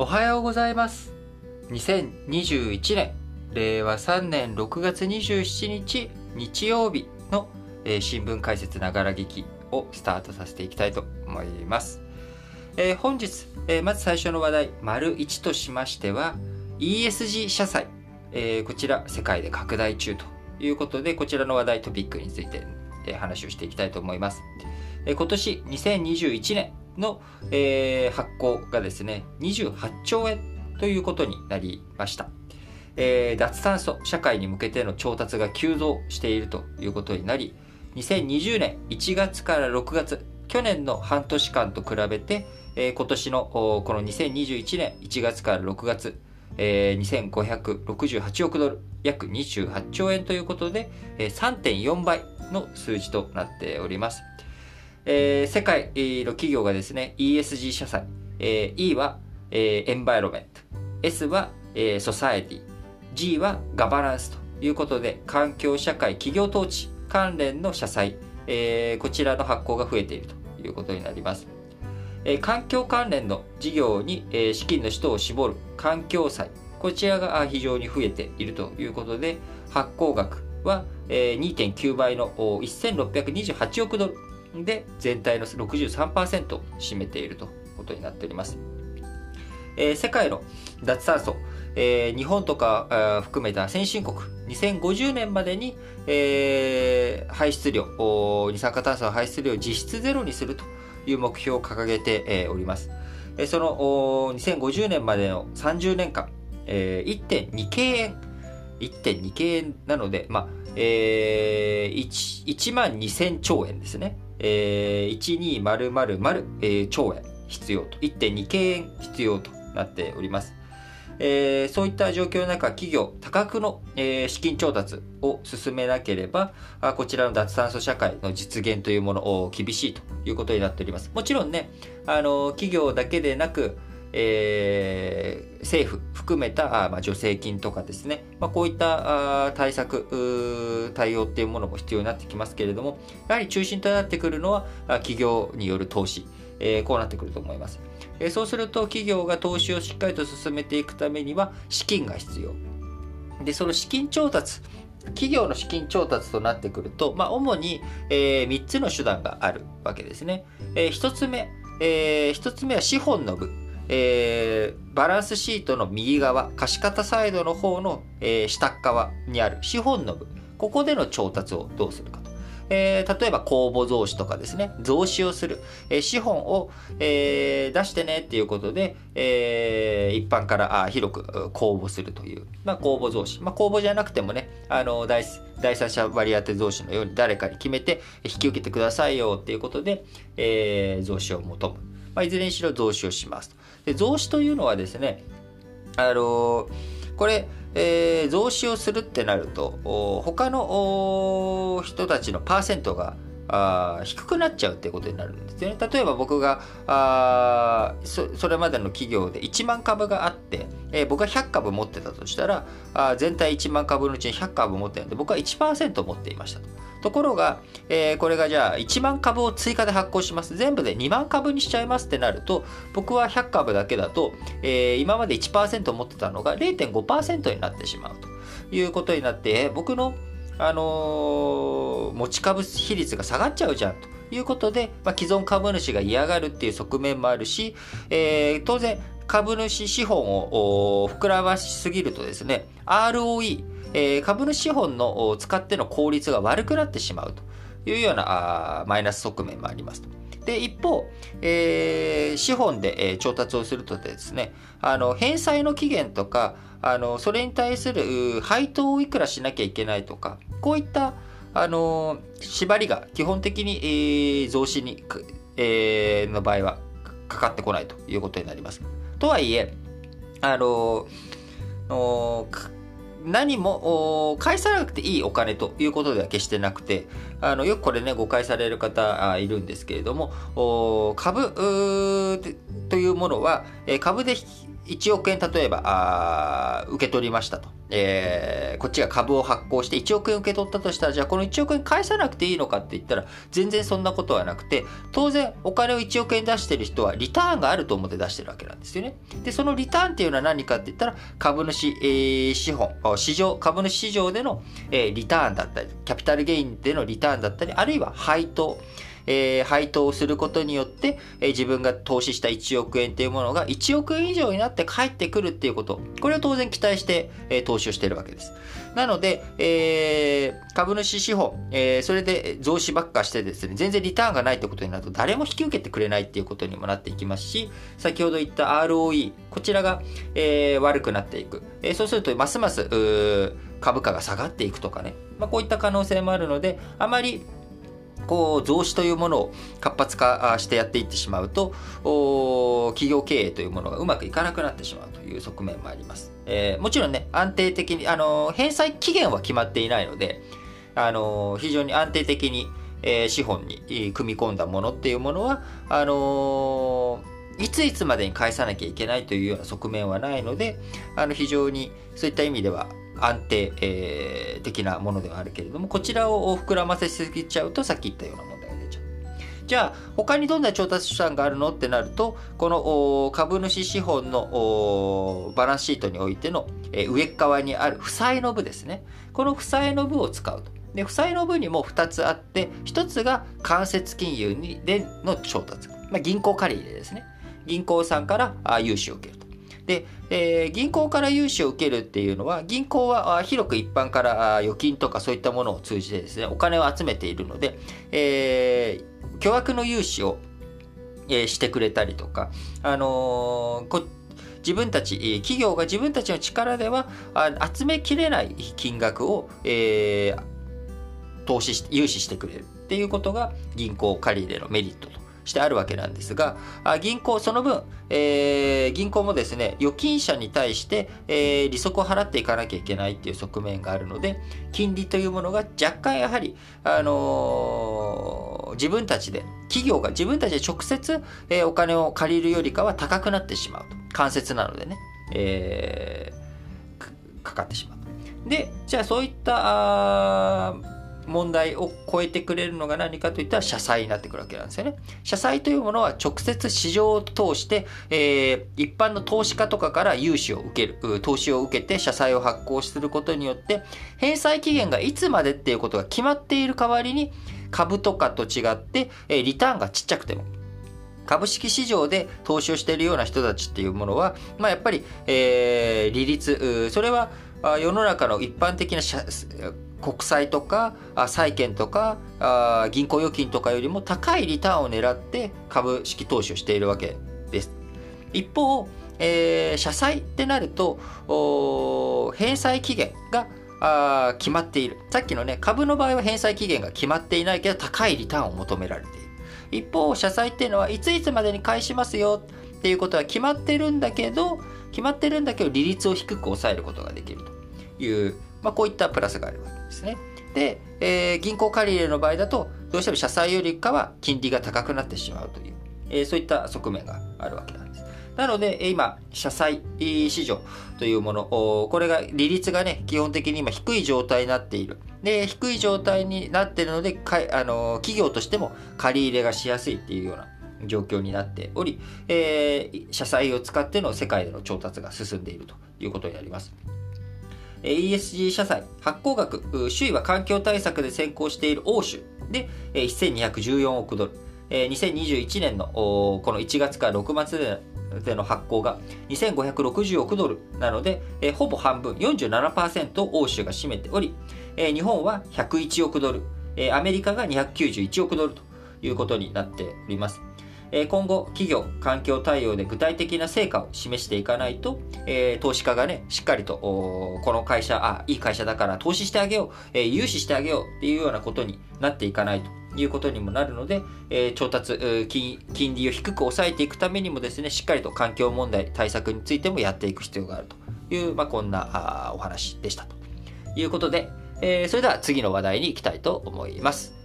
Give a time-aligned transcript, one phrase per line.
[0.00, 1.12] おはようございます。
[1.70, 3.14] 2021年、
[3.52, 7.48] 令和3年6月27日、日曜日の、
[7.84, 12.00] えー新聞解説ながら劇をスタートさせていきたいと思います。
[12.76, 16.36] えー本日、えーまず最初の話題、丸1としましては、
[16.78, 17.88] ESG 社債、
[18.30, 20.24] えーこちら世界で拡大中と
[20.60, 22.64] いうことで、こちらの話題トピックについて、
[23.08, 24.42] えー話をしていきたいと思います。
[25.06, 27.20] えー今年2021年の、
[27.50, 30.40] えー発行がですね、28兆円
[30.78, 32.28] ということになりました。
[32.96, 37.54] えー脱炭素社会に向けての調達が急増しているということになり、
[37.94, 46.18] 2020年1月から6月、去年の半年間と比べて、えー今年のこの2021年1月から6月、
[46.56, 52.22] えー2568億ドル、約28兆円ということで、えー3.4倍
[52.52, 54.22] の数字となっております。
[55.10, 58.04] えー世界の企業がですね、ESG 社債、
[58.38, 59.18] えー E は、
[59.50, 60.60] えーエンバイロメント、
[61.02, 62.60] S は、えーソサエティ、
[63.14, 71.46] G はガバナンスということで、環境社会企業統治関連の社債、えーこちらの発行が増えているということになります。
[72.26, 79.38] えー環境関連の事業に、えー資金の人を絞る環境債、こちらが非常に増えているということで、
[79.70, 88.58] 発行額は、えー2.9倍の1628億ドルで全体の63%を占めているということになっております。
[89.76, 90.42] えー世界の
[90.82, 91.36] 脱炭素、
[91.76, 94.16] えー日本とか含めた先進国、
[94.48, 95.76] 2050年までに、
[96.06, 97.86] えー排出量、
[98.50, 100.64] 二酸化炭素の排出量を実質ゼロにすると
[101.06, 102.90] いう目標を掲げて、えーおります。
[103.36, 106.28] えーそのお2050年までの30年間、
[106.66, 108.20] えー1.2京円、
[108.80, 114.18] 1.2京円なので、まあえー、1, 1万2000兆円ですね。
[114.38, 120.54] えー、12000、えー兆円必要と、1.2京円必要となっております。
[121.20, 131.10] えーそういった状況の中、企業、多額の、えー資金調達を進めなければ、あこちらの脱炭素社会の実現というものを厳しいということになっております。
[131.14, 131.70] もちろんね、
[132.06, 133.78] あの企業だけでなく、
[134.12, 142.98] えー政府含めたまあ、助成金とかですね、まあ、こういった対策、対応っていうものも必要になってきますけれども、
[143.28, 146.26] やはり中心となってくるのは企業による投資、
[146.60, 147.80] えーこうなってくると思います。
[148.20, 152.54] えーそうすると企業が投資をしっかりと進めていくためには資金が必要。
[153.44, 154.60] で、その資金調達、
[155.06, 157.80] 企業の資金調達となってくると、まあ、主に、
[158.10, 160.44] え3つの手段があるわけですね。
[160.74, 163.50] え1つ目、え1つ目は資本の部。
[163.88, 170.26] えーバランスシートの右側、貸方サイドの方の、えー下側にある資本の部。
[170.58, 172.28] ここでの調達をどうするかと。
[172.70, 183.40] えー例えば公募増資とかですね、増資をする、えー資本を、えー出してねっていうことで、え一般からあ広く公募するという、まあ、公募増資。
[183.40, 185.24] まあ、公募じゃなくてもね、あの第
[185.60, 190.04] 第三者割当増資のように誰かに決めて引き受けてくださいよっていうことで、
[190.36, 191.76] えー増資を求む。
[192.14, 193.56] まあ、いずれにしろ増資をしますと。
[193.88, 195.24] で増資というのはですね、
[195.96, 196.68] あのー
[197.16, 199.78] これ、えー増資をするってなると、
[200.24, 203.16] 他の人たちのパーセントが
[203.48, 205.76] あ低くなっちゃうってことになるんですよね。
[205.92, 216.66] 例えば僕があそそれまでの企業で1万株があって、えー僕が100株持ってたとしたらあ全体1万株のうちに100株持ってるので僕は1%持っていましたと。
[217.00, 220.56] ところが、えーこれがじゃあ1万株を追加で発行します。
[220.56, 224.32] 全部で2万株にしちゃいますってなると、僕は100株だけだと、
[224.62, 228.28] えー今まで1%持ってたのが0.5%になってしまうと
[228.74, 230.14] いうことになって、えー僕の、
[230.58, 237.76] あのー持ち株比率が下がっちゃうじゃんということで、まあ、既存株主が嫌がるっていう側面もあるし、
[238.10, 247.42] えー当然株主資本を膨らましすぎるとですね、ROE、えー株主資本の使っての効率が悪くなってしまうと
[247.90, 250.08] いうようなあマイナス側面もありますと。
[250.48, 251.10] で、一方、
[251.42, 261.12] えー資本で、えー調達をするとですね、あの、返済の期限とか、あの、それに対する配当をいくらしなきゃいけないとか、こういった、
[261.52, 265.04] あの、縛りが基本的に、えー増資に、
[265.58, 266.78] えーの場合は
[267.28, 268.80] かかってこないということになります。
[269.18, 269.74] とはいえ、
[270.40, 271.06] あの、
[273.22, 277.06] 何も返さなくていいお金ということでは決してなくて、
[277.40, 281.52] あのよくこれね誤解される方いるんですけれども株
[282.88, 283.64] というものは
[284.00, 284.34] 株で
[284.88, 299.16] 1億円例えば受け取りましたと、えー、こっちが株を発行して1億円受け取ったとしたらじゃあこの1億円返さなくていいのかって言ったら全然そんなことはなくて当然お金を1億円出してる人はリターンがあると思って出してるわけなんですよね。
[299.44, 308.78] でそのリターンっていうのは何かって言ったら株主、えー、資本市場株主市場での、えー、リターンだったりキャピタルゲインでのリターンだったりあるいは配当
[309.28, 318.52] えー、配当をすることによって、えー、自分が投資した1億円っていうものが1億円以上になって返ってくるっていうこと、これを当然期待して、えー、投資をしているわけです。
[318.94, 330.02] なので、え、株主資本、え、それで増資ばっかしてですね、全然リターンがないってことになると誰も引き受けてくれないっていうことにもなっていきますし、先ほど言った ROE、こちらが、
[330.34, 331.62] え、悪くなっていく。
[331.82, 332.88] え、そうすると、ますます
[333.80, 337.42] 株価が下がっていくとかね、まあ、こういった可能性もあるので、あまり
[338.26, 341.72] こう増資というものを活発化してやっていってしまうと
[342.94, 346.32] 企業経営というものがうまくいかなくなってしまうという側面もあります。
[346.46, 350.42] えー、もちろんね安定的にあの返済期限は決まっていないので
[350.94, 352.66] あの非常に安定的に、
[353.02, 357.20] えー、資本に組み込んだものっていうものはあの
[357.58, 360.78] いついつまでに返さなきゃいけないというような側面はないので
[361.16, 362.88] あの非常にそういった意味では
[363.20, 369.02] 安定、えー、的なものではあるけれども、こちらを膨らませすぎちゃうと、さっき言ったような問題が出ちゃう。
[369.66, 379.04] じゃあ、他にどんな調達手段があるのってなると、この株主資本のバランスシートにおいての、えー、上側にある負債の部ですね。
[379.32, 380.70] この負債の部を使うと。
[380.94, 385.88] で、負債の部にも2つあって、1つが間接金融にでの調達。
[386.10, 387.24] まあ、銀行借り入れですね。
[387.66, 389.47] 銀行さんからあ融資を受けると。
[389.88, 397.78] で、えー、銀行から融資を受けるっていうのは、銀行は広く一般から預金とかそういったものを通じてですね、お金を集めているので、
[398.12, 400.36] えー、巨額の融資を、
[401.30, 402.50] えー、してくれたりとか、
[402.82, 404.06] あのー、
[404.58, 407.08] 自分たち、企業が自分たちの力では
[407.72, 415.17] 集めきれない金額を、えー、投資し融資してくれるっていうことが銀行借り入れのメリットと。
[415.48, 416.56] してあるわけなんですが、
[417.00, 424.38] 銀行、その分、えー、銀行もですね、預金者に対して、えー、利息を払っていかなきゃいけないっていう側面があるので、
[424.72, 426.54] 金利というものが若干やはり、
[426.84, 433.96] あのー、自分たちで、企業が自分たちで直接、えー、お金を借りるよりかは高くなってしまうと。
[434.12, 434.98] 間接なのでね、
[435.34, 438.48] えー、かかってしまう。
[438.48, 440.74] で、じゃあそういった、
[441.28, 444.96] 問題を超えてくれるのが何かといったら社債になってくるわけなんですよね。
[445.22, 453.82] 社債というものは直接市場を通して、えー、一般の投資家とかから融資を受ける、投資を受けて社債を発行することによって、
[454.16, 457.32] 返済期限がいつまでっていうことが決まっている代わりに、
[457.70, 460.44] 株とかと違って、え、リターンがちっちゃくても、
[461.26, 467.30] 株式市場で投資をしているような人たちっていうものは、まあ、やっぱり、えー、利率、それは
[467.80, 469.02] 世の中の一般的な
[470.00, 470.94] 国債とか
[471.26, 472.18] 債券とか
[472.90, 477.16] 銀行預金とかよりも高いリターンを狙って株式投資をしているわけ
[477.50, 477.70] です。
[478.32, 480.98] 一方、えー、社債ってなると
[482.36, 483.46] 返済期限が
[483.80, 484.96] あ決まっている。
[485.10, 489.28] さっきのね、株の場合は返済期限が決まっていないけど高いリターンを求められている。
[489.70, 492.42] 一方、社債っていうのはいついつまでに返しますよ
[492.76, 494.58] っていうことは決まってるんだけど、
[494.90, 497.40] 決まってるんだけど利率を低く抑えることができる
[497.98, 500.16] という、まあ、こういったプラスがあるわけですね。
[500.54, 505.74] で、えー、銀行借り入れの場合だと、どうしても社債よりかは金利が高くなってしまうという、
[506.10, 508.04] えー、そういった側面があるわけなんです。
[508.36, 510.60] なので、今、社債市場
[510.98, 514.98] というもの、これが、利率がね、基本的に今低い状態になっている。
[515.24, 520.46] で、低い状態になっているので、かあの企業としても借り入れがしやすいっていうような
[520.86, 526.72] 状況になっており、えー、社債を使っての世界での調達が進んでいるということになります。
[527.82, 534.32] ESG 社債発行額、首位は環境対策で先行している欧州で1214億ドル。
[534.70, 537.80] 2021年のこの1月から6月
[538.24, 541.22] での発行が2560億ドルなので、
[541.54, 544.34] ほぼ半分、47%を欧州が占めており、
[544.76, 546.42] 日本は101億ドル、
[546.92, 548.62] アメリカが291億ドルと
[549.02, 550.40] いうことになっております。
[551.08, 573.16] 今後、企業、環境対応で具体的な成果を示していかないと、え、投資家がね、しっかりと、この会社、あ、いい会社だから投資してあげよう、え、融資してあげようっていうようなことになっていかないということにもなるので、え、調達金、金利を低く抑えていくためにもですね、しっかりと環境問題対策についてもやっていく必要があるという、まあ、こんなお話でしたと
[573.76, 574.30] いうことで、
[574.62, 577.17] えー、それでは次の話題に行きたいと思います。